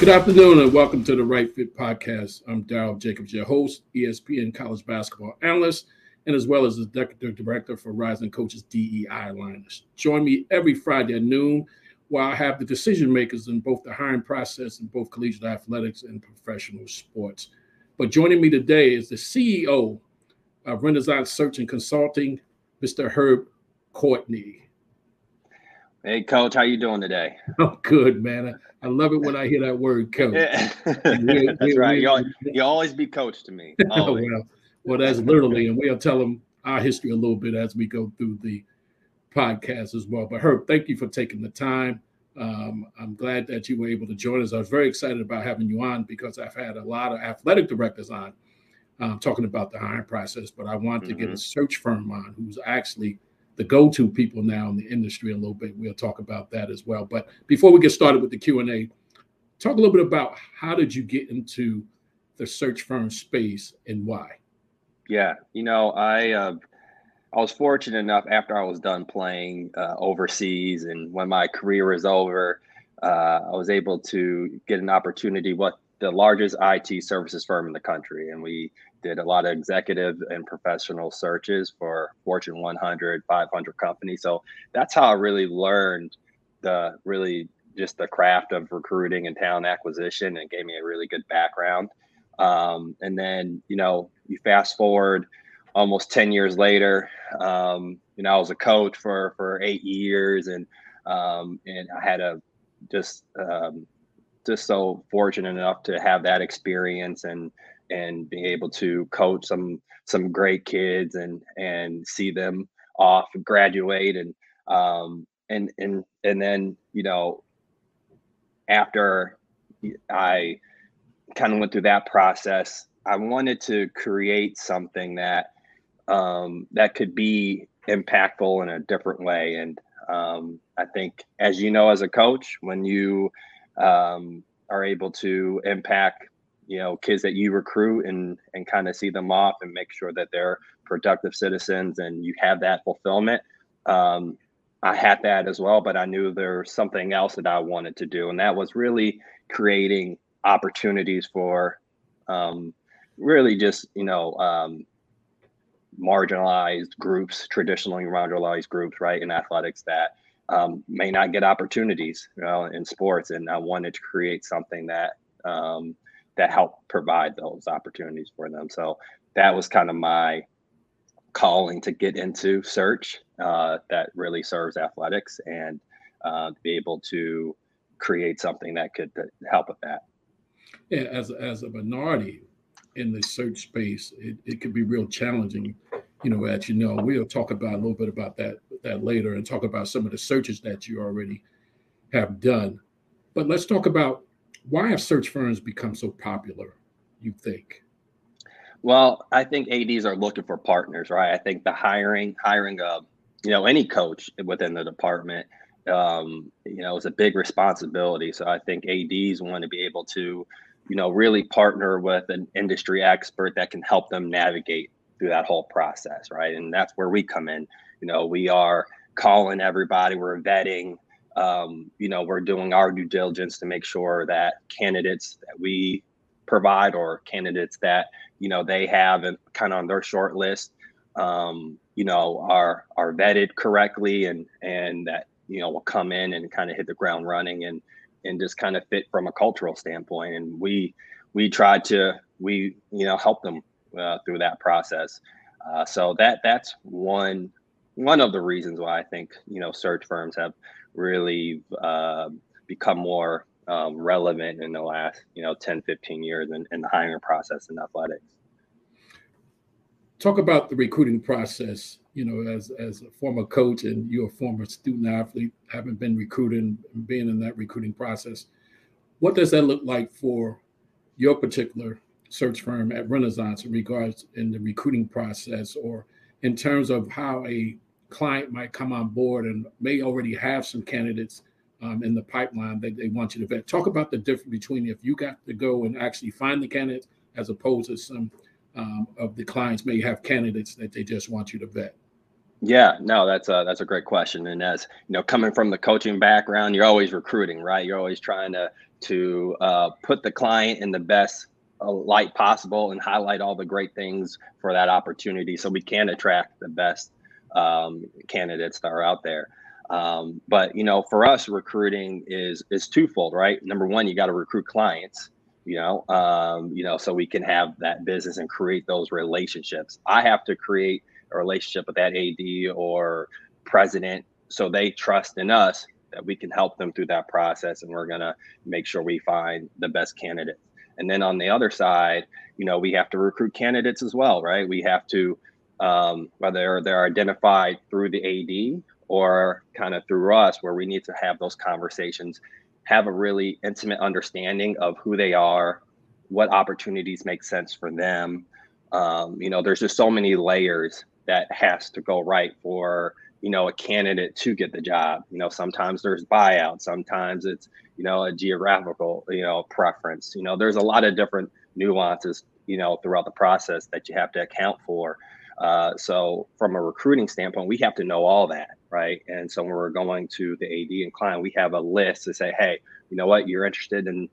[0.00, 2.42] Good afternoon and welcome to the Right Fit Podcast.
[2.48, 5.86] I'm Darryl Jacobs, your host, ESPN college basketball analyst,
[6.26, 9.84] and as well as the executive director for Rising Coaches DEI Alliance.
[9.94, 11.66] Join me every Friday at noon
[12.08, 16.02] while I have the decision makers in both the hiring process in both collegiate athletics
[16.02, 17.50] and professional sports.
[17.96, 20.00] But joining me today is the CEO
[20.66, 22.40] of Renaissance Search and Consulting,
[22.82, 23.08] Mr.
[23.08, 23.46] Herb
[23.92, 24.62] Courtney.
[26.02, 27.36] Hey, Coach, how you doing today?
[27.58, 28.58] Oh, good, man.
[28.82, 30.32] I, I love it when I hear that word, Coach.
[30.34, 30.72] Yeah.
[30.84, 32.00] that's right.
[32.00, 33.74] You, you always be Coach to me.
[33.90, 34.18] well,
[34.84, 38.10] well, that's literally, and we'll tell them our history a little bit as we go
[38.16, 38.64] through the
[39.34, 40.26] podcast as well.
[40.26, 42.00] But Herb, thank you for taking the time.
[42.38, 44.54] Um, I'm glad that you were able to join us.
[44.54, 47.68] I was very excited about having you on because I've had a lot of athletic
[47.68, 48.32] directors on
[49.00, 51.10] um, talking about the hiring process, but I want mm-hmm.
[51.10, 51.36] to get a mm-hmm.
[51.36, 53.18] search firm on who's actually
[53.56, 55.76] the go-to people now in the industry a little bit.
[55.76, 57.04] We'll talk about that as well.
[57.04, 58.88] But before we get started with the Q and A,
[59.58, 61.84] talk a little bit about how did you get into
[62.36, 64.30] the search firm space and why?
[65.08, 66.54] Yeah, you know, I uh,
[67.34, 71.92] I was fortunate enough after I was done playing uh, overseas and when my career
[71.92, 72.60] was over,
[73.02, 77.72] uh, I was able to get an opportunity with the largest IT services firm in
[77.72, 83.22] the country, and we did a lot of executive and professional searches for Fortune 100,
[83.26, 84.22] 500 companies.
[84.22, 84.42] So
[84.72, 86.16] that's how I really learned
[86.60, 91.06] the really just the craft of recruiting and talent acquisition and gave me a really
[91.06, 91.88] good background.
[92.38, 95.26] Um, and then, you know, you fast forward
[95.74, 100.48] almost 10 years later, um, you know, I was a coach for, for eight years
[100.48, 100.66] and,
[101.06, 102.42] um, and I had a
[102.90, 103.86] just, um,
[104.46, 107.52] just so fortunate enough to have that experience and,
[107.90, 113.44] and being able to coach some some great kids and and see them off and
[113.44, 114.34] graduate and
[114.68, 117.42] um and and and then you know
[118.68, 119.36] after
[120.10, 120.60] I
[121.34, 125.52] kind of went through that process I wanted to create something that
[126.08, 129.56] um that could be impactful in a different way.
[129.56, 129.78] And
[130.08, 133.30] um I think as you know as a coach when you
[133.76, 136.28] um are able to impact
[136.70, 139.92] you know kids that you recruit and and kind of see them off and make
[139.92, 143.42] sure that they're productive citizens and you have that fulfillment.
[143.86, 144.38] Um,
[144.82, 147.96] i had that as well but i knew there was something else that i wanted
[147.96, 149.20] to do and that was really
[149.50, 151.78] creating opportunities for
[152.28, 152.72] um,
[153.18, 154.86] really just you know um,
[156.00, 160.16] marginalized groups traditionally marginalized groups right in athletics that
[160.48, 164.86] um, may not get opportunities you know, in sports and i wanted to create something
[164.86, 165.12] that
[165.44, 165.94] um,
[166.40, 168.70] that help provide those opportunities for them.
[168.70, 168.96] So
[169.36, 170.42] that was kind of my
[171.34, 175.78] calling to get into search uh, that really serves athletics and
[176.24, 177.54] uh, be able to
[177.98, 179.10] create something that could
[179.50, 180.04] help with that.
[180.88, 182.40] Yeah, as as a minority
[182.96, 185.74] in the search space, it, it could be real challenging.
[186.24, 189.34] You know, as you know, we'll talk about a little bit about that that later
[189.34, 191.42] and talk about some of the searches that you already
[192.14, 192.80] have done.
[193.34, 194.24] But let's talk about
[194.68, 196.74] why have search firms become so popular,
[197.20, 197.82] you think?
[198.82, 201.32] Well, I think ADs are looking for partners, right?
[201.32, 203.00] I think the hiring, hiring a,
[203.44, 205.46] you know, any coach within the department,
[205.86, 208.32] um, you know, is a big responsibility.
[208.32, 210.46] So I think ADs want to be able to,
[210.88, 215.44] you know, really partner with an industry expert that can help them navigate through that
[215.44, 216.54] whole process, right?
[216.54, 217.68] And that's where we come in.
[218.00, 220.96] You know, we are calling everybody, we're vetting,
[221.36, 226.02] um, you know, we're doing our due diligence to make sure that candidates that we
[226.46, 228.06] provide or candidates that
[228.40, 230.72] you know they have and kind of on their short list,
[231.16, 236.32] um, you know, are are vetted correctly and and that you know will come in
[236.32, 237.80] and kind of hit the ground running and
[238.24, 240.34] and just kind of fit from a cultural standpoint.
[240.34, 240.94] And we
[241.32, 243.62] we try to we you know help them
[243.98, 245.20] uh, through that process.
[245.66, 247.50] Uh, so that that's one
[247.94, 250.54] one of the reasons why I think you know search firms have
[250.94, 252.28] really uh,
[252.66, 256.88] become more um, relevant in the last you know 10 15 years in, in the
[256.88, 258.34] hiring process in athletics.
[260.18, 264.32] Talk about the recruiting process you know as as a former coach and you're a
[264.32, 268.46] former student athlete having been recruiting and being in that recruiting process.
[269.20, 270.60] What does that look like for
[271.16, 272.00] your particular
[272.30, 276.06] search firm at renaissance in regards in the recruiting process or
[276.42, 277.76] in terms of how a
[278.10, 281.42] client might come on board and may already have some candidates
[281.82, 283.66] um, in the pipeline that they want you to vet.
[283.66, 287.08] Talk about the difference between if you got to go and actually find the candidates
[287.36, 288.30] as opposed to some
[288.76, 291.94] um, of the clients may have candidates that they just want you to vet.
[292.62, 294.46] Yeah, no, that's a that's a great question.
[294.48, 297.86] And as you know, coming from the coaching background, you're always recruiting, right?
[297.86, 298.70] You're always trying to
[299.00, 301.46] to uh, put the client in the best
[301.80, 306.10] uh, light possible and highlight all the great things for that opportunity, so we can
[306.10, 307.12] attract the best
[307.54, 309.48] um, candidates that are out there.
[309.88, 313.58] Um, but you know, for us, recruiting is is twofold, right?
[313.64, 315.30] Number one, you got to recruit clients,
[315.64, 319.98] you know, um, you know, so we can have that business and create those relationships.
[320.06, 321.02] I have to create
[321.32, 323.28] a relationship with that AD or
[323.64, 327.90] president so they trust in us that we can help them through that process and
[327.90, 328.34] we're to
[328.66, 330.58] make sure we find the best candidate
[330.98, 332.26] and then on the other side
[332.56, 335.38] you know we have to recruit candidates as well right we have to
[335.80, 341.04] um, whether they're identified through the ad or kind of through us where we need
[341.04, 342.40] to have those conversations
[342.84, 345.82] have a really intimate understanding of who they are
[346.30, 348.46] what opportunities make sense for them.
[348.92, 353.50] Um, you know there's just so many layers that has to go right for you
[353.50, 355.24] know a candidate to get the job.
[355.30, 360.34] You know sometimes there's buyout sometimes it's you know a geographical you know preference.
[360.34, 364.14] You know there's a lot of different nuances you know throughout the process that you
[364.16, 365.18] have to account for
[365.60, 369.22] uh, so from a recruiting standpoint we have to know all that right?
[369.28, 372.34] And so when we're going to the ad and client we have a list to
[372.34, 372.80] say hey
[373.10, 373.48] you know what?
[373.48, 374.28] You're interested in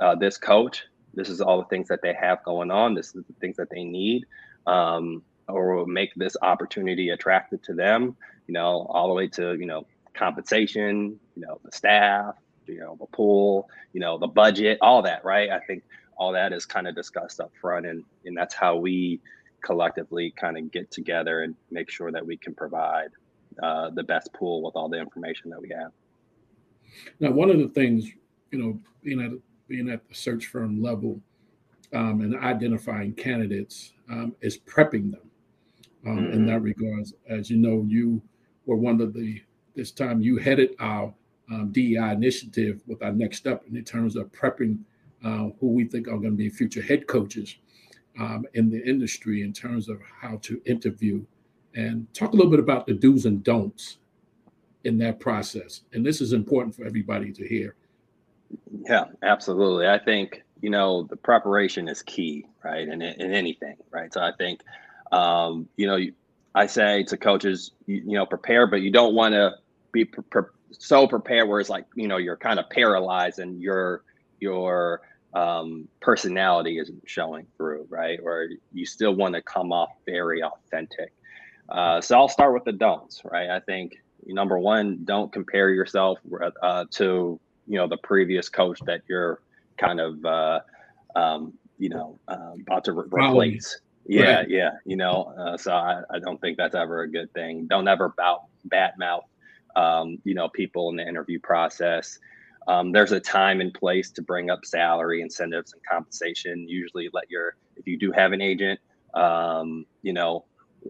[0.00, 0.84] uh, this coach.
[1.14, 2.94] This is all the things that they have going on.
[2.94, 4.24] This is the things that they need
[4.66, 9.66] um, or make this opportunity attractive to them, you know, all the way to, you
[9.66, 12.34] know, compensation, you know, the staff,
[12.66, 15.50] you know, the pool, you know, the budget, all that, right?
[15.50, 15.84] I think
[16.16, 19.20] all that is kind of discussed up front and and that's how we
[19.62, 23.10] collectively kind of get together and make sure that we can provide
[23.62, 25.92] uh, the best pool with all the information that we have.
[27.20, 28.10] Now, one of the things,
[28.50, 29.30] you know, being at
[29.68, 31.20] being at the search firm level
[31.94, 35.30] um, and identifying candidates um, is prepping them
[36.06, 36.32] um, mm-hmm.
[36.32, 37.14] in that regards.
[37.28, 38.20] As you know, you
[38.66, 39.40] were one of the
[39.74, 41.14] this time you headed our
[41.50, 44.78] um, DEI initiative with our next step in terms of prepping
[45.24, 47.56] uh, who we think are going to be future head coaches
[48.18, 51.24] um, in the industry in terms of how to interview
[51.74, 53.98] and talk a little bit about the do's and don'ts
[54.84, 55.82] in that process.
[55.92, 57.76] And this is important for everybody to hear.
[58.86, 59.88] Yeah, absolutely.
[59.88, 62.86] I think you know the preparation is key, right?
[62.86, 64.12] In in anything, right?
[64.12, 64.60] So I think
[65.12, 65.98] um, you know,
[66.54, 69.52] I say to coaches, you, you know, prepare, but you don't want to
[69.92, 73.60] be pre- pre- so prepared where it's like, you know, you're kind of paralyzed and
[73.60, 74.02] your
[74.40, 75.02] your
[75.34, 78.18] um, personality isn't showing through, right?
[78.22, 81.12] Or you still want to come off very authentic.
[81.68, 83.48] Uh, so I'll start with the don'ts, right?
[83.48, 83.94] I think
[84.26, 86.18] number one, don't compare yourself
[86.62, 89.40] uh, to you know the previous coach that you're
[89.78, 90.60] kind of uh,
[91.14, 93.80] um, you know uh, about to re- replace.
[94.06, 94.50] Yeah, right.
[94.50, 94.70] yeah.
[94.84, 97.66] You know, uh, so I, I don't think that's ever a good thing.
[97.68, 99.24] Don't ever bout bat mouth,
[99.76, 102.18] um, you know, people in the interview process.
[102.68, 106.68] Um, there's a time and place to bring up salary, incentives, and compensation.
[106.68, 108.80] Usually, let your if you do have an agent,
[109.14, 110.44] um, you know,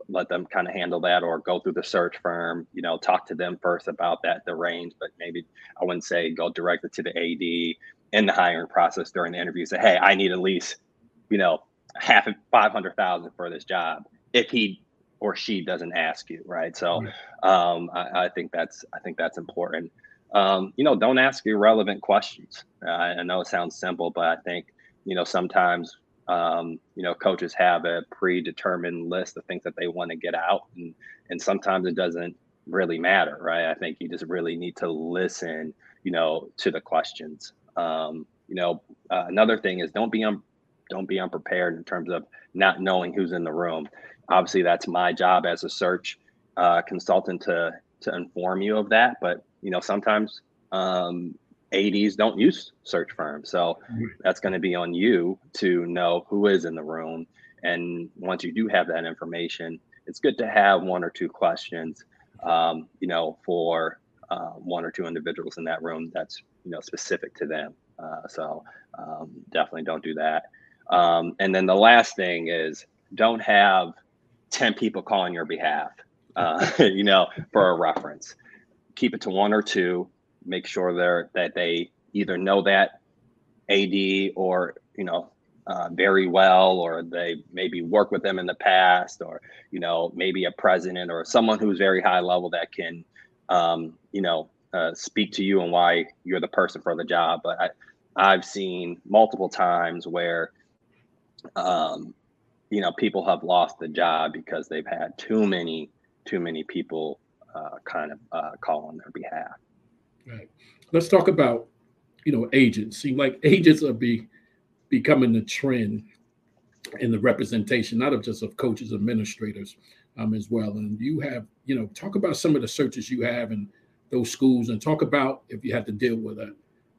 [0.09, 2.67] let them kind of handle that, or go through the search firm.
[2.73, 4.95] You know, talk to them first about that, the range.
[5.01, 5.47] But maybe
[5.81, 7.77] I wouldn't say go directly to the AD
[8.13, 9.65] in the hiring process during the interview.
[9.67, 10.77] Say, hey, I need at least,
[11.31, 11.63] you know,
[11.97, 14.83] half of 500,000 for this job if he
[15.21, 16.77] or she doesn't ask you, right?
[16.77, 17.05] So
[17.43, 19.93] um, I, I, think that's I think that's important.
[20.35, 22.65] Um, you know, don't ask irrelevant questions.
[22.87, 24.67] Uh, I know it sounds simple, but I think
[25.05, 25.97] you know sometimes
[26.29, 30.35] um, you know coaches have a predetermined list of things that they want to get
[30.35, 30.95] out, and
[31.31, 32.37] and sometimes it doesn't
[32.67, 33.71] really matter, right?
[33.71, 35.75] I think you just really need to listen,
[36.05, 37.53] you know, to the questions.
[37.77, 40.43] Um, you know, uh, another thing is don't be un-
[40.91, 42.25] don't be unprepared in terms of
[42.55, 43.89] not knowing who's in the room.
[44.29, 46.19] Obviously, that's my job as a search
[46.57, 47.73] uh, consultant to
[48.03, 49.17] to inform you of that.
[49.21, 50.41] But you know, sometimes
[50.73, 51.35] um,
[51.73, 53.79] ADs don't use search firms, so
[54.21, 57.27] that's going to be on you to know who is in the room.
[57.63, 62.05] And once you do have that information, it's good to have one or two questions,
[62.43, 66.81] um, you know, for uh, one or two individuals in that room that's you know
[66.81, 67.75] specific to them.
[67.99, 68.65] Uh, so
[68.99, 70.45] um, definitely don't do that.
[70.91, 73.93] Um, and then the last thing is don't have
[74.51, 75.91] 10 people calling your behalf,
[76.37, 78.35] uh, you know, for a reference.
[78.95, 80.09] Keep it to one or two.
[80.45, 83.01] Make sure they're, that they either know that
[83.69, 85.31] AD or, you know,
[85.67, 90.13] uh, very well, or they maybe work with them in the past, or, you know,
[90.15, 93.05] maybe a president or someone who's very high level that can,
[93.49, 97.41] um, you know, uh, speak to you and why you're the person for the job.
[97.45, 97.69] But I,
[98.17, 100.51] I've seen multiple times where
[101.57, 102.15] um,
[102.71, 105.91] you know, people have lost the job because they've had too many
[106.25, 107.21] too many people
[107.55, 109.53] uh, kind of uh, call on their behalf.
[110.27, 110.49] Right.
[110.93, 111.67] Let's talk about
[112.25, 112.99] you know agents.
[112.99, 114.29] Seem like agents are be
[114.89, 116.05] becoming the trend
[117.01, 119.77] in the representation, not of just of coaches, administrators,
[120.19, 120.73] um, as well.
[120.73, 123.69] And you have, you know, talk about some of the searches you have in
[124.11, 126.55] those schools, and talk about if you had to deal with an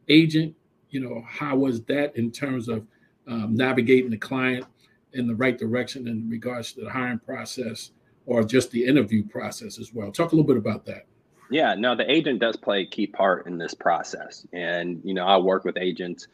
[0.10, 0.56] agent,
[0.90, 2.86] you know, how was that in terms of
[3.28, 4.66] um, navigating the client
[5.14, 7.92] in the right direction in regards to the hiring process
[8.26, 10.12] or just the interview process as well.
[10.12, 11.06] Talk a little bit about that.
[11.50, 15.26] Yeah, no, the agent does play a key part in this process, and you know,
[15.26, 16.28] I work with agents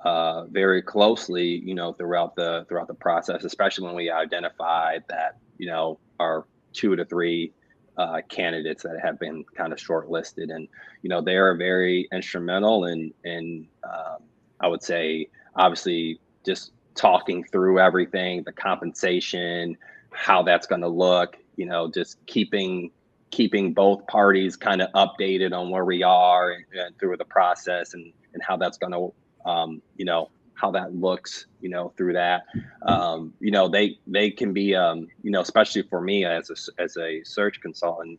[0.00, 5.38] uh, very closely, you know, throughout the throughout the process, especially when we identify that
[5.58, 7.52] you know our two to three
[7.96, 10.68] uh, candidates that have been kind of shortlisted, and
[11.02, 14.18] you know, they are very instrumental in in um,
[14.60, 19.76] I would say obviously just talking through everything, the compensation,
[20.12, 22.90] how that's going to look, you know, just keeping
[23.30, 27.92] keeping both parties kind of updated on where we are and, and through the process
[27.94, 32.12] and and how that's going to um, you know how that looks you know through
[32.14, 32.44] that.
[32.82, 36.82] Um, you know they they can be um, you know especially for me as a
[36.82, 38.18] as a search consultant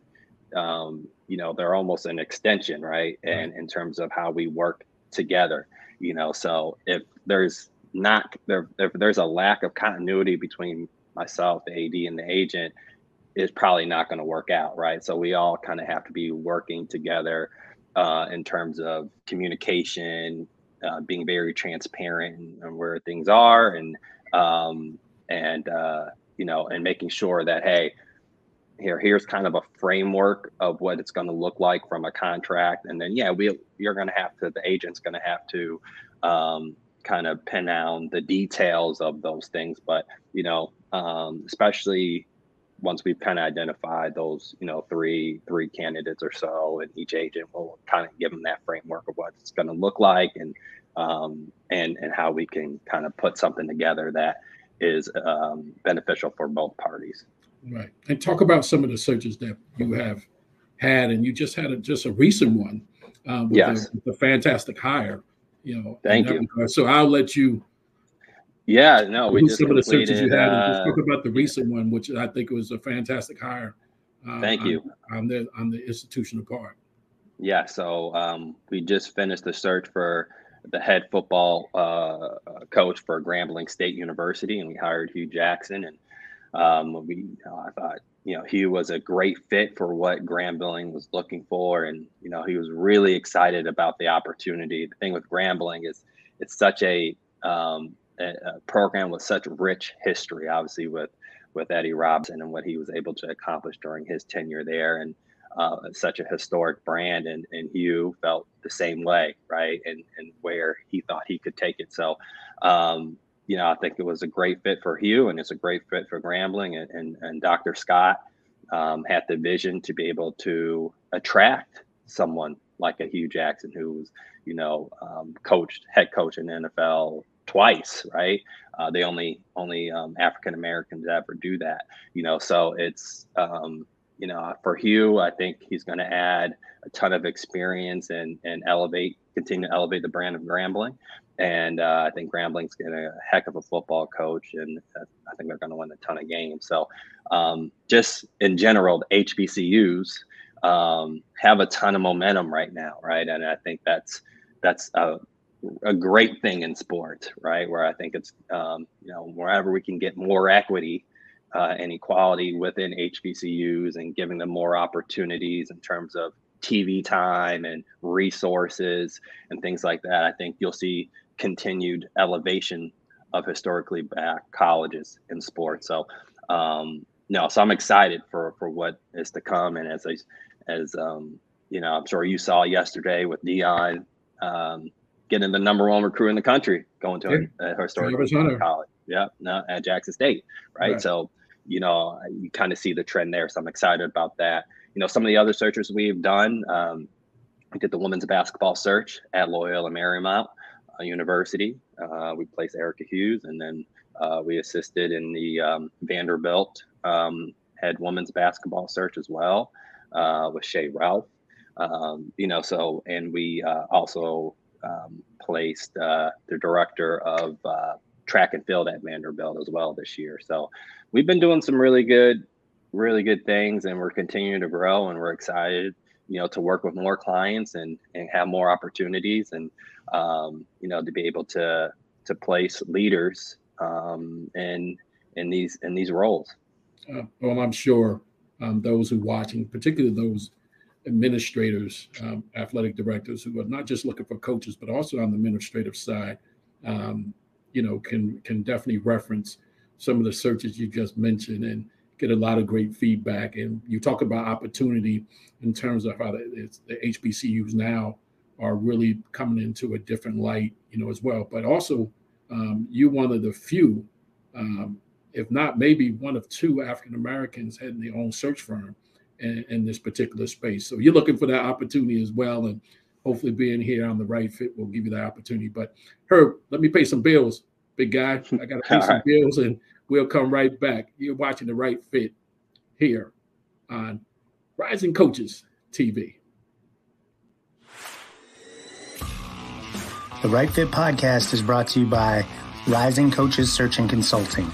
[0.55, 3.19] um, you know they're almost an extension right.
[3.23, 5.67] And in terms of how we work together
[5.99, 10.87] you know so if there's not there if there's a lack of continuity between
[11.17, 12.73] myself the ad and the agent
[13.35, 16.11] is probably not going to work out right so we all kind of have to
[16.11, 17.49] be working together
[17.95, 20.47] uh, in terms of communication
[20.87, 23.97] uh, being very transparent and where things are and
[24.33, 26.05] um, and uh,
[26.37, 27.93] you know and making sure that hey
[28.79, 32.11] here here's kind of a framework of what it's going to look like from a
[32.11, 35.47] contract and then yeah we you're going to have to the agent's going to have
[35.47, 35.81] to
[36.21, 36.75] um,
[37.07, 39.79] kind of pin down the details of those things.
[39.79, 42.27] But you know, um, especially
[42.81, 47.13] once we've kind of identified those, you know, three three candidates or so, and each
[47.13, 50.31] agent will kind of give them that framework of what it's going to look like
[50.35, 50.55] and
[50.95, 54.37] um, and and how we can kind of put something together that
[54.79, 57.25] is um, beneficial for both parties.
[57.69, 60.25] Right, and talk about some of the searches that you have
[60.77, 62.87] had, and you just had a, just a recent one.
[63.25, 65.21] Um, with yes, the, the fantastic hire
[65.67, 65.99] you know.
[66.01, 66.47] Thank you.
[66.67, 67.63] So I'll let you.
[68.67, 71.71] Yeah, no, we just some of the searches you had, uh, talk about the recent
[71.71, 73.75] one, which I think was a fantastic hire.
[74.27, 74.83] Uh, thank you.
[75.09, 76.77] On, on, the on the institutional part.
[77.39, 80.27] Yeah, so um, we just finished the search for
[80.69, 85.85] the head football uh, coach for Grambling State University, and we hired Hue Jackson.
[85.85, 85.97] And
[86.53, 91.07] um, we, I thought, you know, Hue was a great fit for what Grambling was
[91.13, 94.87] looking for, and you know, he was really excited about the opportunity.
[94.87, 96.03] The thing with Grambling is
[96.41, 101.09] it's such a, um, a, program with such rich history, obviously with
[101.53, 105.15] with Eddie Robinson and what he was able to accomplish during his tenure there, and
[105.57, 107.25] uh, such a historic brand.
[107.25, 109.81] And, and Hue felt the same way, right?
[109.85, 111.93] And and where he thought he could take it.
[111.93, 112.17] So,
[112.61, 115.55] um, you know, I think it was a great fit for Hue and it's a
[115.55, 117.75] great fit for Grambling and, and, and Dr.
[117.75, 118.19] Scott
[118.71, 123.93] um, had the vision to be able to attract someone like a Hue Jackson, who
[123.93, 124.11] was,
[124.45, 128.41] you know, um, coached head coach in the NFL twice, right?
[128.77, 132.37] Uh, they only only um, African Americans ever do that, you know.
[132.37, 133.87] So it's um,
[134.19, 138.37] you know for Hue, I think he's going to add a ton of experience and
[138.43, 140.95] and elevate, continue to elevate the brand of Grambling.
[141.39, 145.49] And uh, I think Grambling's getting a heck of a football coach, and I think
[145.49, 146.67] they're going to win a ton of games.
[146.67, 146.87] So,
[147.29, 150.17] um, just in general, the HBCUs
[150.63, 153.27] um, have a ton of momentum right now, right?
[153.27, 154.21] And I think that's
[154.61, 155.17] that's a,
[155.83, 157.69] a great thing in sport, right?
[157.69, 161.05] Where I think it's um, you know wherever we can get more equity
[161.53, 167.65] uh, and equality within HBCUs and giving them more opportunities in terms of TV time
[167.65, 170.23] and resources and things like that.
[170.23, 172.91] I think you'll see continued elevation
[173.33, 175.87] of historically black colleges in sports.
[175.87, 176.07] So,
[176.49, 179.77] um, no, so I'm excited for for what is to come.
[179.77, 180.17] And as I,
[180.71, 184.05] as um, you know, I'm sure you saw yesterday with Deion
[184.41, 184.91] um,
[185.29, 187.67] getting the number one recruit in the country, going to yeah.
[187.67, 188.15] a, a historic
[188.59, 188.89] college.
[189.05, 190.43] Yeah, no, at Jackson State,
[190.77, 190.93] right?
[190.93, 191.01] right.
[191.01, 191.29] So,
[191.65, 193.47] you know, you kind of see the trend there.
[193.47, 194.65] So I'm excited about that.
[194.95, 196.63] You know, some of the other searches we've done.
[196.69, 197.07] Um,
[197.71, 200.47] we did the women's basketball search at Loyola Marymount.
[201.03, 201.77] University.
[202.01, 203.85] Uh, we placed Aarika Hughes, and then
[204.19, 209.71] uh, we assisted in the um, Vanderbilt um, head women's basketball search as well
[210.13, 211.27] uh, with Shea Ralph.
[211.77, 217.93] Um, you know, so and we uh, also um, placed uh, the director of uh,
[218.25, 220.39] track and field at Vanderbilt as well this year.
[220.45, 220.69] So
[221.11, 222.45] we've been doing some really good
[222.93, 225.93] really good things, and we're continuing to grow, and we're excited,
[226.27, 229.71] you know, to work with more clients and and have more opportunities, and
[230.13, 231.91] um, you know, to be able to
[232.25, 234.97] to place leaders um, in
[235.35, 236.53] in these in these roles.
[237.13, 238.21] Uh, well, I'm sure
[238.61, 240.51] um, those who watching, particularly those
[241.07, 245.35] administrators, um, athletic directors who are not just looking for coaches, but also on the
[245.35, 246.37] administrative side,
[246.85, 247.33] um,
[247.73, 249.57] you know, can can definitely reference
[249.97, 251.85] some of the searches you just mentioned and
[252.19, 253.55] get a lot of great feedback.
[253.55, 255.23] And you talk about opportunity
[255.61, 258.17] in terms of how the, the HBCUs now
[258.59, 261.47] are really coming into a different light, you know, as well.
[261.49, 262.11] But also,
[262.51, 264.05] um, you're one of the few,
[264.55, 264.97] um,
[265.33, 268.95] if not maybe one of two African Americans having their own search firm
[269.39, 270.87] in, in, this particular space.
[270.87, 272.67] So you're looking for that opportunity as well.
[272.67, 272.81] And
[273.25, 275.67] hopefully being here on the right fit will give you that opportunity.
[275.67, 275.93] But
[276.29, 277.63] Herb, let me pay some bills,
[277.95, 278.41] big guy.
[278.51, 279.79] I got to pay some bills and
[280.09, 281.09] we'll come right back.
[281.17, 282.33] You're watching the right fit
[282.97, 283.33] here
[283.89, 284.21] on
[284.77, 286.35] Rising Coaches TV.
[290.43, 292.45] The Right Fit podcast is brought to you by
[292.87, 294.71] Rising Coaches Search and Consulting.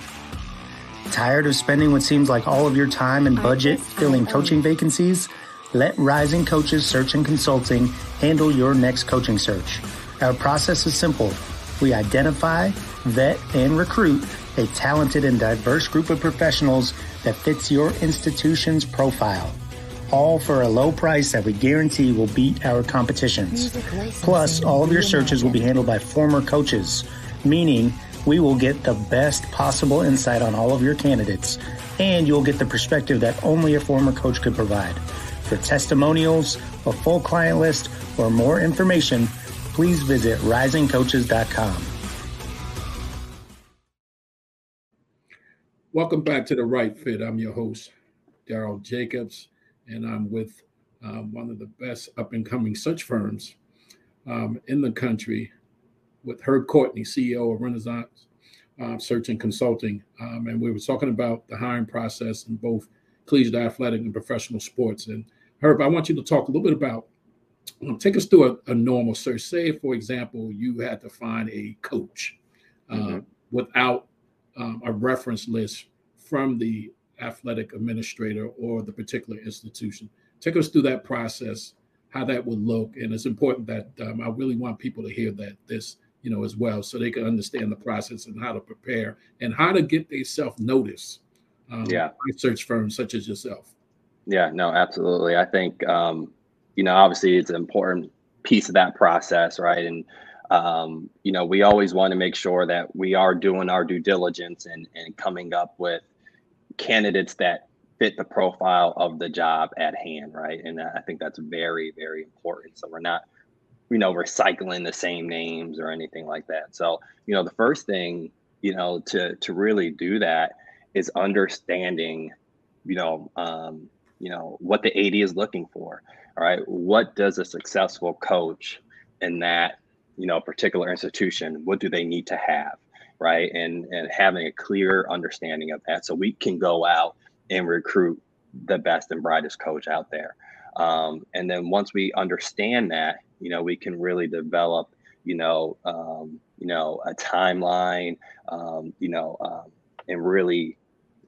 [1.14, 5.30] Tired of spending what seems like all of your time and budget filling coaching vacancies?
[5.72, 7.86] Let Rising Coaches Search and Consulting
[8.20, 9.80] handle your next coaching search.
[10.22, 11.32] Our process is simple.
[11.84, 12.72] We identify,
[13.04, 14.26] vet, and recruit
[14.58, 19.54] a talented and diverse group of professionals that fits your institution's profile.
[20.12, 23.70] All for a low price that we guarantee will beat our competitions.
[24.24, 27.04] Plus, all of your searches will be handled by former coaches,
[27.46, 27.94] meaning
[28.26, 31.58] we will get the best possible insight on all of your candidates,
[32.00, 34.96] and you'll get the perspective that only a former coach could provide.
[35.44, 39.28] For testimonials, a full client list, or more information,
[39.74, 41.84] please visit risingcoaches.com.
[45.92, 47.22] Welcome back to the Right Fit.
[47.22, 47.92] I'm your host,
[48.50, 49.50] Darryl Jacobs,
[49.88, 50.64] and I'm with
[51.04, 53.56] um, one of the best up and coming search firms
[54.26, 55.52] um, in the country,
[56.24, 58.28] with Herb Courtney, CEO of Renaissance
[58.82, 60.04] uh, Search and Consulting.
[60.22, 62.88] Um, and we were talking about the hiring process in both
[63.26, 65.08] collegiate athletic and professional sports.
[65.08, 65.26] And
[65.62, 67.08] Herb, I want you to talk a little bit about,
[67.88, 69.42] um, take us through a, a, normal search.
[69.42, 72.38] Say, for example, you had to find a coach
[72.90, 73.20] uh, mm-hmm.
[73.52, 74.08] without
[74.58, 75.86] um, a reference list
[76.18, 80.10] from the athletic administrator or the particular institution.
[80.40, 81.74] Take us through that process,
[82.10, 82.98] how that would look.
[82.98, 86.44] And it's important that um, I really want people to hear that this you know,
[86.44, 89.82] as well, so they can understand the process and how to prepare and how to
[89.82, 91.20] get their self notice.
[91.72, 93.74] Um, yeah, research firms such as yourself.
[94.26, 95.36] Yeah, no, absolutely.
[95.36, 96.32] I think um,
[96.76, 98.12] you know, obviously, it's an important
[98.44, 99.86] piece of that process, right?
[99.86, 100.06] And
[100.50, 104.00] um, you know, we always want to make sure that we are doing our due
[104.00, 106.02] diligence and and coming up with
[106.78, 107.68] candidates that
[108.00, 110.60] fit the profile of the job at hand, right?
[110.64, 112.78] And I think that's very, very important.
[112.78, 113.22] So we're not
[113.94, 116.76] you know recycling the same names or anything like that.
[116.76, 120.54] So you know the first thing you know to to really do that
[120.94, 122.32] is understanding
[122.86, 126.02] you know um, you know what the AD is looking for
[126.38, 126.68] all right?
[126.68, 128.82] What does a successful coach
[129.22, 129.80] in that
[130.18, 132.78] you know particular institution what do they need to have
[133.20, 133.52] right?
[133.54, 137.16] And and having a clear understanding of that so we can go out
[137.50, 138.22] and recruit
[138.66, 140.36] the best and brightest coach out there.
[140.76, 145.78] Um, and then once we understand that you know we can really develop you know
[145.86, 149.72] um, you know a timeline um, you know um,
[150.08, 150.78] and really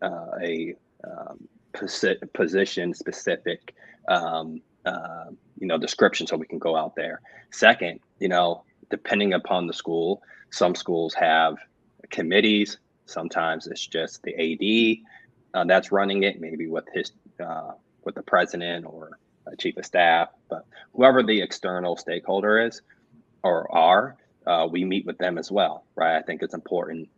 [0.02, 0.74] uh, a
[1.04, 3.76] um, posi- position specific
[4.08, 5.26] um, uh,
[5.60, 7.22] you know description so we can go out there.
[7.52, 11.58] Second you know depending upon the school some schools have
[12.12, 15.04] committees sometimes it's just the ad
[15.54, 17.12] uh, that's running it maybe with his
[17.46, 17.72] uh,
[18.04, 19.18] with the president or
[19.58, 22.82] chief of staff, but whoever the external stakeholder is
[23.44, 24.16] or are,
[24.48, 26.18] uh, we meet with them as well, right?
[26.18, 27.10] I think it's important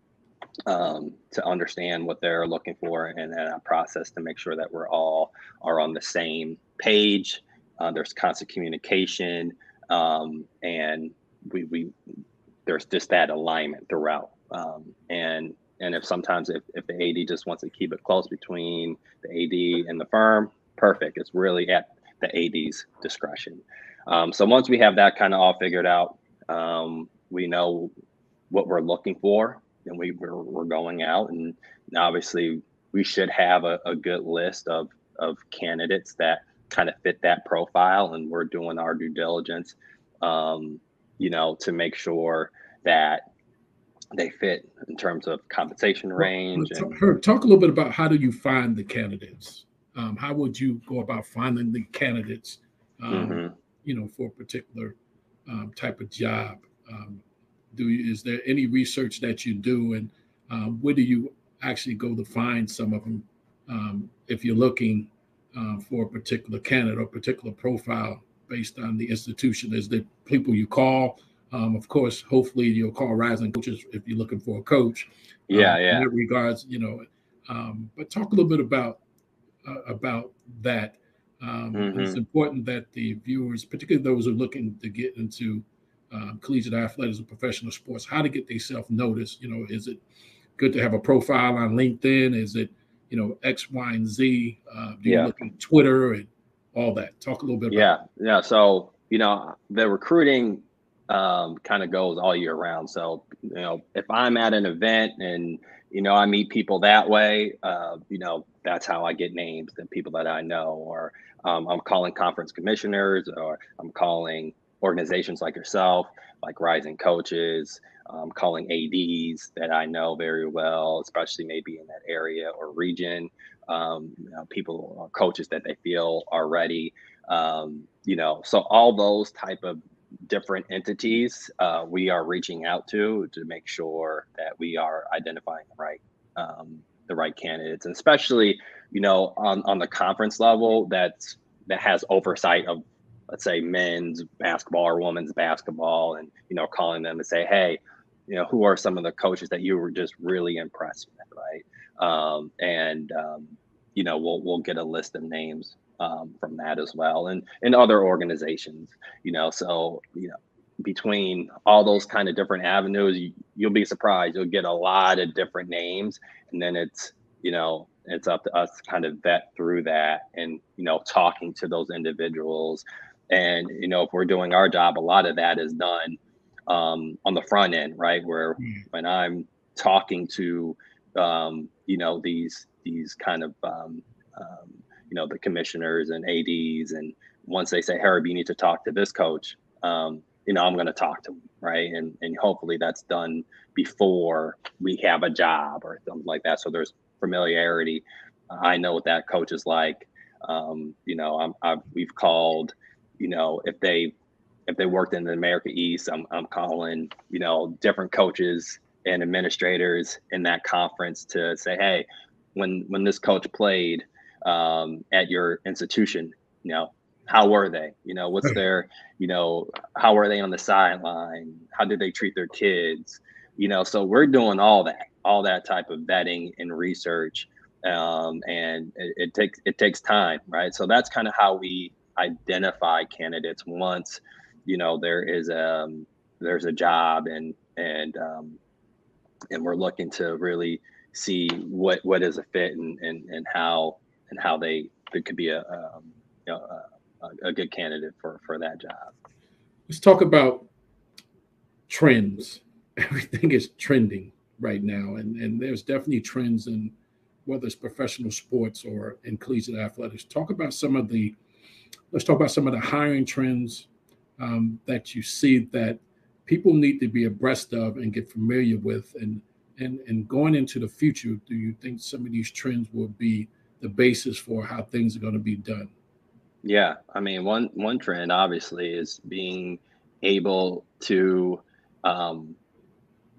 [0.65, 4.89] um, to understand what they're looking for in a process to make sure that we're
[4.89, 7.43] all are on the same page.
[7.79, 9.53] Uh, there's constant communication,
[9.89, 11.11] um, and
[11.51, 11.89] we we
[12.65, 14.31] there's just that alignment throughout.
[14.51, 18.27] Um, and and if sometimes if, if the AD just wants to keep it close
[18.27, 21.17] between the AD and the firm, perfect.
[21.17, 21.89] It's really at
[22.21, 23.61] the AD's discretion.
[24.07, 26.17] Um, so once we have that kind of all figured out,
[26.49, 27.91] um, we know
[28.49, 31.55] what we're looking for, and we we're, we're going out, and
[31.95, 37.21] obviously we should have a, a good list of of candidates that kind of fit
[37.21, 39.75] that profile, and we're doing our due diligence,
[40.21, 40.79] um,
[41.17, 42.51] you know, to make sure
[42.83, 43.31] that
[44.15, 46.69] they fit in terms of compensation range.
[46.79, 49.65] Well, and, talk a little bit about how do you find the candidates?
[49.97, 52.59] Um, how would you go about finding the candidates?
[53.01, 53.53] Um, mm-hmm.
[53.83, 54.95] You know, for a particular
[55.49, 56.59] um, type of job.
[56.89, 57.21] Um,
[57.75, 60.09] do you, is there any research that you do, and
[60.49, 63.23] um, where do you actually go to find some of them?
[63.69, 65.09] Um, if you're looking
[65.57, 70.53] uh, for a particular candidate or particular profile based on the institution, is there people
[70.53, 71.19] you call?
[71.51, 75.09] Um, of course, hopefully you'll call rising coaches if you're looking for a coach.
[75.47, 75.97] Yeah, yeah.
[75.97, 77.05] In that regards, you know,
[77.49, 78.99] um, but talk a little bit about
[79.87, 80.95] about that.
[81.41, 81.99] Um, mm-hmm.
[81.99, 85.63] It's important that the viewers, particularly those who are looking to get into
[86.13, 89.41] uh, collegiate athletics and professional sports, how to get themselves noticed.
[89.41, 89.99] You know, is it
[90.57, 92.35] good to have a profile on LinkedIn?
[92.35, 92.69] Is it
[93.09, 94.59] you know X, Y, and Z?
[94.73, 96.27] Uh, do you look at Twitter and
[96.73, 97.19] all that?
[97.21, 97.73] Talk a little bit.
[97.73, 98.41] yeah, yeah.
[98.41, 100.61] So you know, the recruiting
[101.09, 102.89] um, kind of goes all year round.
[102.89, 107.09] So, you know, if I'm at an event and, you know, I meet people that
[107.09, 111.13] way, uh, you know, that's how I get names and people that I know, or
[111.45, 116.07] um, I'm calling conference commissioners, or I'm calling organizations like yourself,
[116.43, 122.01] like Rising Coaches, um, calling ADs that I know very well, especially maybe in that
[122.07, 123.29] area or region.
[123.69, 126.93] Um, you know, people or coaches that they feel are ready.
[127.27, 129.81] Um, you know, so all those type of
[130.27, 135.65] different entities uh, we are reaching out to to make sure that we are identifying
[135.69, 136.01] the right
[136.37, 138.59] um, the right candidates, and especially
[138.91, 142.83] you know on on the conference level that's that has oversight of
[143.29, 147.79] let's say men's basketball or women's basketball, and you know calling them and say, hey,
[148.27, 151.37] you know who are some of the coaches that you were just really impressed with,
[151.37, 151.65] right?
[151.99, 153.47] Um, and um,
[153.95, 157.43] you know we'll we'll get a list of names um, from that as well, and
[157.61, 158.89] and other organizations.
[159.23, 160.35] You know, so you know
[160.83, 164.35] between all those kind of different avenues, you, you'll be surprised.
[164.35, 166.19] You'll get a lot of different names,
[166.51, 170.29] and then it's you know it's up to us to kind of vet through that
[170.33, 172.83] and you know talking to those individuals
[173.29, 176.17] and you know if we're doing our job a lot of that is done
[176.67, 178.73] um, on the front end right where mm.
[178.91, 180.75] when i'm talking to
[181.15, 184.01] um, you know these these kind of um,
[184.39, 184.73] um
[185.09, 187.13] you know the commissioners and ads and
[187.45, 190.73] once they say Herb, you need to talk to this coach um, you know i'm
[190.73, 191.91] going to talk to them right?
[191.93, 193.43] And and hopefully that's done
[193.73, 196.59] before we have a job or something like that.
[196.59, 198.03] So there's familiarity.
[198.49, 200.07] I know what that coach is like.
[200.47, 202.73] Um, you know I'm, I've, we've called
[203.17, 204.13] you know if they
[204.67, 209.23] if they worked in the america east I'm, I'm calling you know different coaches and
[209.23, 212.05] administrators in that conference to say hey
[212.53, 214.03] when when this coach played
[214.45, 216.91] um, at your institution you know
[217.27, 217.91] how were they?
[218.03, 221.55] You know what's their you know how are they on the sideline?
[221.71, 223.19] How did they treat their kids?
[223.55, 227.47] You know so we're doing all that all that type of vetting and research
[227.85, 230.73] um, and it, it, takes it takes time right?
[230.73, 234.19] So that's kind of how we identify candidates once
[234.65, 236.05] you know there is a um,
[236.39, 238.59] there's a job and and um,
[239.51, 240.81] and we're looking to really
[241.13, 243.97] see what what is a fit and and, and how
[244.29, 246.03] and how they it could be a, um,
[246.45, 246.67] you know,
[247.21, 249.13] a, a good candidate for for that job.
[249.87, 250.65] Let's talk about
[251.89, 252.61] trends.
[252.97, 256.91] Everything is trending right now, and and there's definitely trends in
[257.45, 260.25] whether it's professional sports or in collegiate athletics.
[260.25, 261.33] Talk about some of the
[262.11, 263.87] let's talk about some of the hiring trends
[264.39, 265.99] um, that you see that
[266.45, 269.41] people need to be abreast of and get familiar with and
[269.79, 273.47] and and going into the future do you think some of these trends will be
[273.81, 275.89] the basis for how things are going to be done
[276.67, 279.79] yeah, I mean one one trend obviously is being
[280.23, 281.61] able to
[282.03, 282.55] um,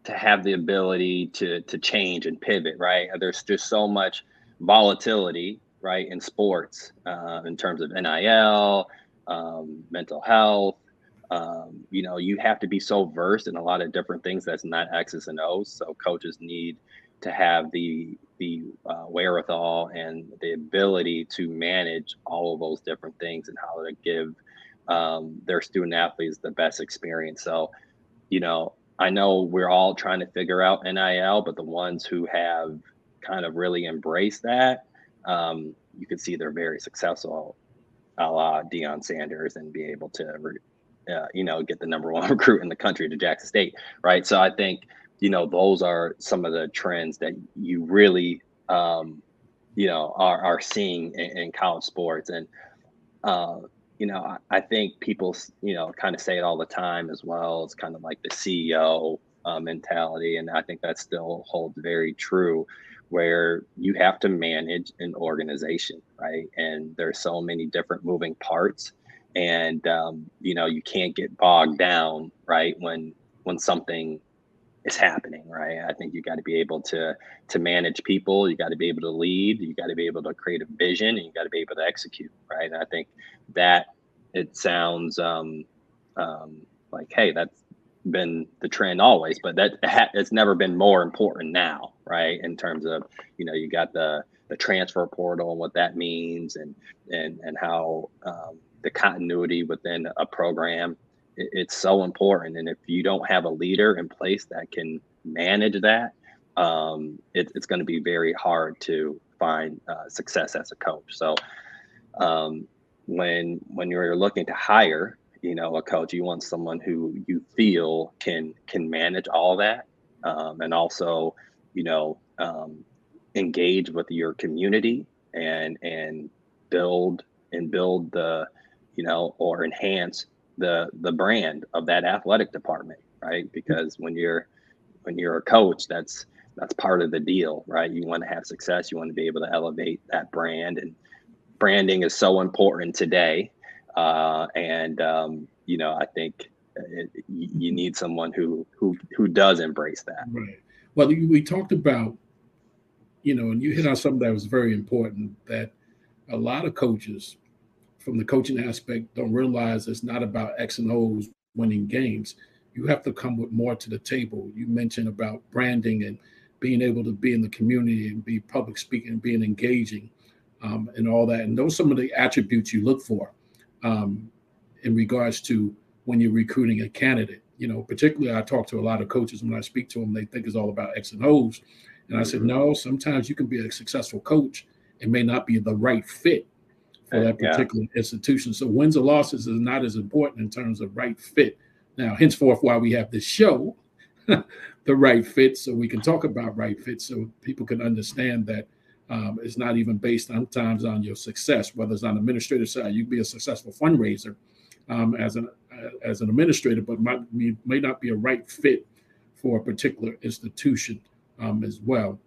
[0.05, 2.77] to have the ability to to change and pivot.
[2.79, 4.25] Right, there's just so much
[4.61, 8.89] volatility right in sports uh, in terms of NIL,
[9.27, 10.77] um, mental health.
[11.31, 14.47] Um, you know, you have to be so versed in a lot of different things
[14.47, 15.71] that's not X's and O's.
[15.71, 16.79] So coaches need
[17.21, 23.19] to have the the uh, wherewithal and the ability to manage all of those different
[23.19, 24.35] things and how to give
[24.89, 27.43] um, their student athletes the best experience.
[27.43, 27.71] So,
[28.31, 32.27] you know, I know we're all trying to figure out NIL, but the ones who
[32.33, 32.79] have
[33.21, 34.85] kind of really embraced that,
[35.25, 37.57] um, you can see they're very successful,
[38.19, 40.27] a la Deion Sanders, and be able to,
[41.13, 44.27] uh, you know, get the number one recruit in the country to Jackson State, right?
[44.27, 44.83] So I think
[45.21, 49.23] you know those are some of the trends that you really um,
[49.75, 52.47] you know are, are seeing in, in college sports and
[53.25, 53.59] uh,
[53.99, 57.11] you know I, I, think people you know kind of say it all the time
[57.11, 61.45] as well it's kind of like the ceo uh, mentality, and I think that still
[61.47, 62.67] holds very true.
[63.11, 66.47] Where you have to manage an organization, right?
[66.59, 68.93] And there's so many different moving parts,
[69.35, 72.77] and um, you know you can't get bogged down, right?
[72.79, 74.21] When when something
[74.89, 75.79] is happening right?
[75.89, 77.15] I think you got to be able to
[77.49, 80.23] to manage people you got to be able to lead you got to be able
[80.25, 82.67] to create a vision and you got to be able to execute right?
[82.73, 83.09] And i think
[83.55, 83.87] that
[84.35, 85.65] it sounds um,
[86.17, 87.65] um, like hey that's
[88.11, 92.41] been the trend always but that ha- it's never been more important now right?
[92.43, 93.05] In terms of
[93.37, 96.75] you know you got the the transfer portal and what that means and
[97.11, 100.97] and and how um, the continuity within a program
[101.39, 102.57] it's so important.
[102.57, 106.13] And if you don't have a leader in place that can manage that,
[106.57, 111.05] um, it, it's going to be very hard to find uh, success as a coach.
[111.11, 111.37] So
[112.19, 112.67] um,
[113.07, 117.43] when when you're looking to hire, you know, a coach, you want someone who you
[117.57, 119.87] feel can can manage all that,
[120.25, 121.35] um, and also,
[121.75, 122.85] you know, um,
[123.35, 126.31] engage with your community and and
[126.71, 127.23] build
[127.53, 128.47] and build the,
[128.97, 130.27] you know, or enhance
[130.59, 133.51] the the brand of that athletic department, right?
[133.53, 134.49] Because when you're
[135.03, 137.91] when you're a coach, that's that's part of the deal, right?
[137.91, 140.95] You want to have success, you want to be able to elevate that brand, and
[141.59, 143.51] branding is so important today.
[143.97, 149.61] Uh, and um, you know, I think it, you need someone who who who does
[149.61, 150.25] embrace that.
[150.31, 150.59] Right.
[150.95, 152.17] Well, we talked about,
[153.23, 155.73] you know, and you hit on something that was very important that
[156.31, 157.37] a lot of coaches
[158.09, 162.37] from the coaching aspect don't realize it's not about X and O's winning games.
[162.73, 164.51] You have to come with more to the table.
[164.55, 166.17] You mentioned about branding and
[166.59, 170.09] being able to be in the community and be public speaking and being engaging
[170.63, 171.41] um, and all that.
[171.41, 173.31] And those are some of the attributes you look for
[173.85, 174.31] um,
[174.85, 177.43] in regards to when you're recruiting a candidate.
[177.59, 180.15] You know, particularly I talk to a lot of coaches when I speak to them,
[180.15, 181.61] they think it's all about X and O's.
[182.09, 182.49] And I said, mm-hmm.
[182.49, 184.67] no, sometimes you can be a successful coach.
[184.99, 186.47] It may not be the right fit
[187.09, 187.99] for that particular yeah.
[187.99, 188.53] institution.
[188.53, 191.59] So wins or losses is not as important in terms of right fit.
[191.97, 193.77] Now, henceforth, why we have this show,
[194.27, 194.45] the
[194.87, 198.69] right fit, so we can talk about right fit, so people can understand that
[199.11, 202.95] um, it's not even based sometimes on your success, whether it's on the administrative side,
[202.95, 204.37] you can be a successful fundraiser
[204.89, 208.87] um, as an uh, as an administrator, but might may not be a right fit
[209.35, 211.01] for a particular institution
[211.39, 212.19] um, as well.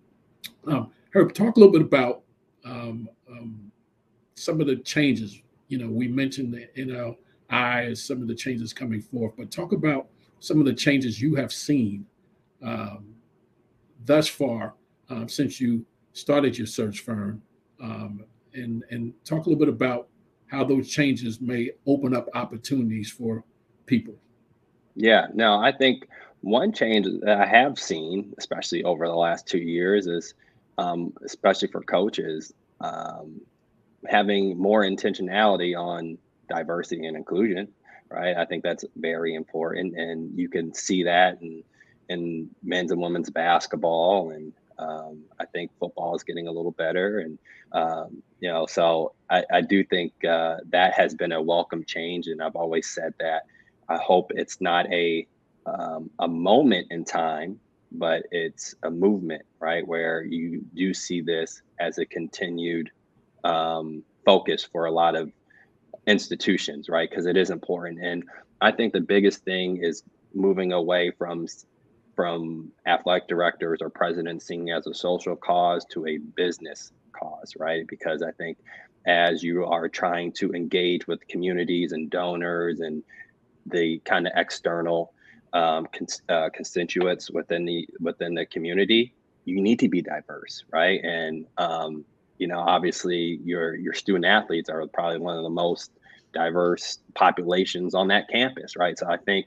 [0.65, 2.21] Um, Herb, talk a little bit about
[2.63, 3.70] um, um,
[4.35, 5.41] some of the changes.
[5.67, 9.71] You know, we mentioned the NLI as some of the changes coming forth, but talk
[9.71, 10.07] about
[10.39, 12.05] some of the changes you have seen
[12.63, 13.15] um,
[14.05, 14.75] thus far
[15.09, 17.41] um, since you started your search firm,
[17.81, 20.07] um, and and talk a little bit about
[20.47, 23.43] how those changes may open up opportunities for
[23.85, 24.13] people.
[24.95, 26.07] Yeah, no, I think
[26.41, 30.33] one change that I have seen, especially over the last two years, is
[30.77, 33.39] um, especially for coaches, um,
[34.07, 36.17] having more intentionality on
[36.49, 37.67] diversity and inclusion,
[38.09, 38.35] right?
[38.35, 41.63] I think that's very important, and you can see that in
[42.09, 47.19] in men's and women's basketball, and um, I think football is getting a little better,
[47.19, 47.39] and
[47.71, 52.27] um, you know, so I, I do think uh, that has been a welcome change,
[52.27, 53.43] and I've always said that.
[53.87, 55.27] I hope it's not a
[55.65, 57.59] um, a moment in time,
[57.91, 59.85] but it's a movement, right?
[59.85, 62.89] Where you do see this as a continued
[63.43, 65.31] um, focus for a lot of
[66.07, 67.09] institutions, right?
[67.09, 68.03] Because it is important.
[68.03, 68.23] And
[68.59, 71.47] I think the biggest thing is moving away from
[72.15, 77.87] from athletic directors or presidents seeing as a social cause to a business cause, right?
[77.87, 78.57] Because I think
[79.07, 83.03] as you are trying to engage with communities and donors and
[83.65, 85.13] the kind of external
[85.53, 89.13] um, cons- uh, constituents within the within the community,
[89.45, 91.01] you need to be diverse, right?
[91.03, 92.05] And um,
[92.41, 95.91] you know, obviously your your student athletes are probably one of the most
[96.33, 98.97] diverse populations on that campus, right?
[98.97, 99.45] So I think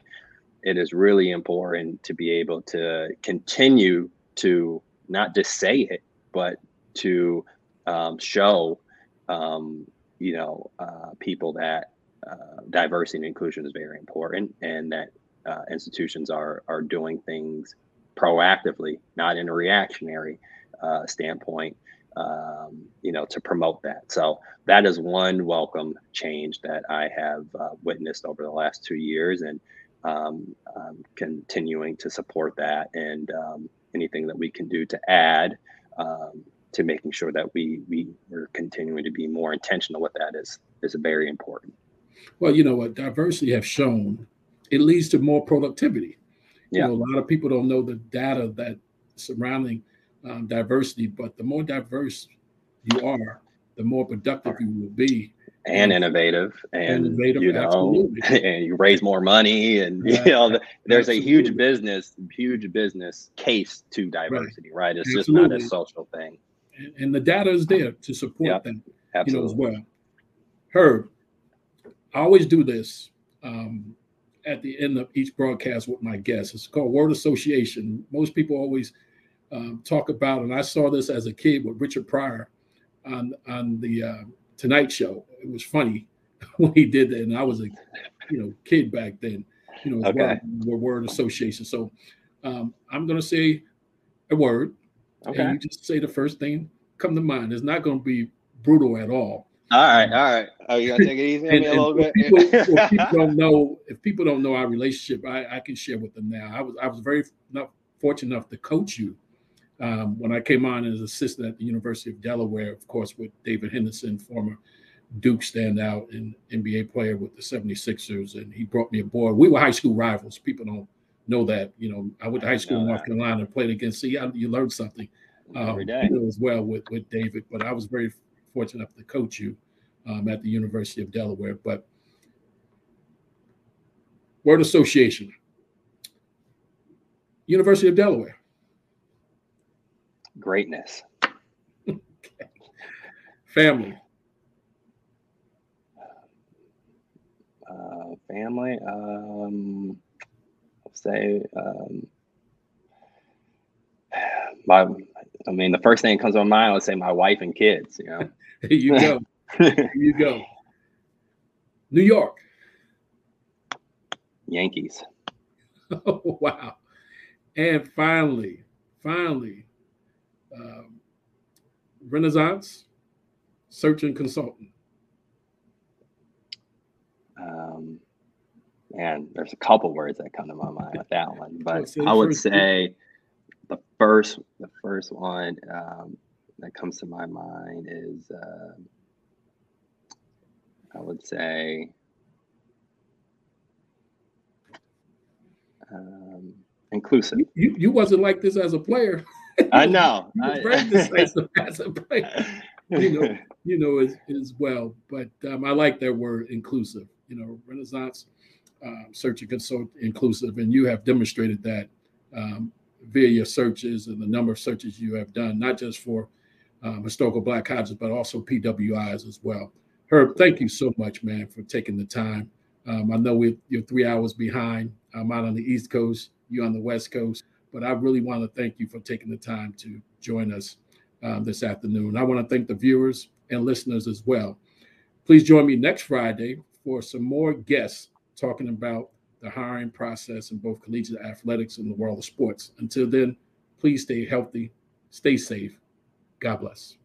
[0.62, 6.58] it is really important to be able to continue to not just say it, but
[7.02, 7.44] to
[7.88, 8.78] um, show,
[9.28, 9.86] um,
[10.20, 11.90] you know, uh, people that
[12.30, 15.08] uh, diversity and inclusion is very important, and that
[15.46, 17.74] uh, institutions are are doing things
[18.14, 20.38] proactively, not in a reactionary
[20.80, 21.76] uh, standpoint,
[22.16, 24.10] um, you know, to promote that.
[24.10, 28.96] So that is one welcome change that I have uh, witnessed over the last two
[28.96, 29.60] years, and
[30.04, 35.56] um, um, continuing to support that and um, anything that we can do to add
[35.98, 40.34] um, to making sure that we we are continuing to be more intentional with that
[40.34, 41.72] is is very important.
[42.40, 44.26] Well, you know what diversity have shown,
[44.70, 46.18] it leads to more productivity.
[46.70, 46.88] Yeah.
[46.88, 48.78] You know, a lot of people don't know the data that
[49.16, 49.82] surrounding
[50.24, 52.28] um, diversity, but the more diverse
[52.84, 53.40] you are,
[53.76, 55.32] the more productive you will be.
[55.66, 58.20] And innovative, and innovative, you know, absolutely.
[58.44, 60.50] and you raise more money, and you know,
[60.84, 61.18] there's absolutely.
[61.18, 64.88] a huge business, huge business case to diversity, right?
[64.88, 64.96] right?
[64.98, 65.58] It's absolutely.
[65.58, 66.36] just not a social thing.
[66.76, 68.64] And, and, the data is there to support yep.
[68.64, 68.74] that,
[69.14, 69.32] absolutely.
[69.32, 69.82] you know, as well.
[70.74, 71.08] Herb,
[72.12, 73.10] I always do this
[73.42, 73.94] um,
[74.44, 76.54] at the end of each broadcast with my guests.
[76.54, 78.04] It's called word association.
[78.12, 78.92] Most people always
[79.54, 82.48] um, talk about, and I saw this as a kid with Richard Pryor
[83.06, 84.24] on on the uh,
[84.56, 85.24] Tonight Show.
[85.42, 86.06] It was funny
[86.56, 87.68] when he did that, and I was a
[88.30, 89.44] you know kid back then.
[89.84, 90.40] You know, okay.
[90.64, 91.64] word, word association.
[91.64, 91.90] So
[92.42, 93.62] um, I'm going to say
[94.30, 94.74] a word,
[95.26, 95.42] okay.
[95.42, 97.52] and you just say the first thing come to mind.
[97.52, 98.28] It's not going to be
[98.62, 99.48] brutal at all.
[99.70, 100.48] All right, all right.
[100.68, 102.14] Oh, you gotta take it easy on me a little bit.
[102.14, 105.98] People, if people don't know, if people don't know our relationship, I, I can share
[105.98, 106.52] with them now.
[106.54, 109.16] I was I was very not fortunate enough to coach you
[109.80, 113.30] um, when I came on as assistant at the University of Delaware, of course, with
[113.44, 114.58] David Henderson, former
[115.20, 119.36] Duke standout and NBA player with the 76ers, and he brought me aboard.
[119.36, 120.38] We were high school rivals.
[120.38, 120.88] People don't
[121.26, 121.72] know that.
[121.78, 124.00] You know, I went to high school in North Carolina and played against.
[124.00, 125.08] See, you learned something
[125.56, 127.44] um, every day as well with with David.
[127.50, 128.12] But I was very
[128.52, 129.56] fortunate enough to coach you
[130.06, 131.54] um, at the University of Delaware.
[131.54, 131.86] But
[134.44, 135.32] word association,
[137.46, 138.38] University of Delaware
[140.38, 141.02] greatness.
[143.46, 143.94] Family.
[147.70, 148.78] Uh, family.
[148.86, 149.98] Um,
[150.92, 152.06] say um,
[154.66, 154.86] my.
[155.46, 157.54] I mean, the first thing that comes to my mind, would say my wife and
[157.54, 157.98] kids.
[157.98, 158.28] You know.
[158.70, 159.20] You go.
[159.94, 160.42] You go.
[161.90, 162.38] New York.
[164.46, 165.04] Yankees.
[166.06, 166.76] Oh wow!
[167.56, 168.64] And finally,
[169.02, 169.66] finally,
[170.54, 171.00] um,
[172.08, 172.84] Renaissance
[173.68, 174.68] search and consultant?
[177.40, 177.98] Um,
[178.92, 182.12] man, there's a couple words that come to my mind with that one, but I
[182.12, 182.94] would say
[183.68, 186.16] the first the first one um,
[186.58, 188.74] that comes to my mind is uh,
[190.96, 191.90] I would say
[195.92, 196.54] um,
[196.92, 197.38] inclusive.
[197.54, 199.24] You, you wasn't like this as a player.
[199.72, 200.32] I know.
[201.58, 202.46] as a player,
[202.88, 204.94] you know, you know as, as well.
[205.08, 207.08] But um, I like that word inclusive.
[207.28, 208.26] You know, Renaissance
[208.84, 211.88] um, search and consult inclusive, and you have demonstrated that
[212.36, 212.72] um,
[213.10, 216.28] via your searches and the number of searches you have done, not just for
[216.82, 219.72] um, historical Black colleges, but also PWIs as well.
[220.10, 222.50] Herb, thank you so much, man, for taking the time.
[222.86, 224.92] Um, I know we, you're three hours behind.
[225.14, 227.44] I'm out on the East Coast, You're on the West Coast.
[227.74, 230.76] But I really want to thank you for taking the time to join us
[231.24, 232.16] um, this afternoon.
[232.16, 234.56] I want to thank the viewers and listeners as well.
[235.26, 239.10] Please join me next Friday for some more guests talking about
[239.42, 242.70] the hiring process in both collegiate athletics and the world of sports.
[242.78, 243.36] Until then,
[243.80, 244.70] please stay healthy,
[245.10, 245.76] stay safe.
[246.38, 246.96] God bless.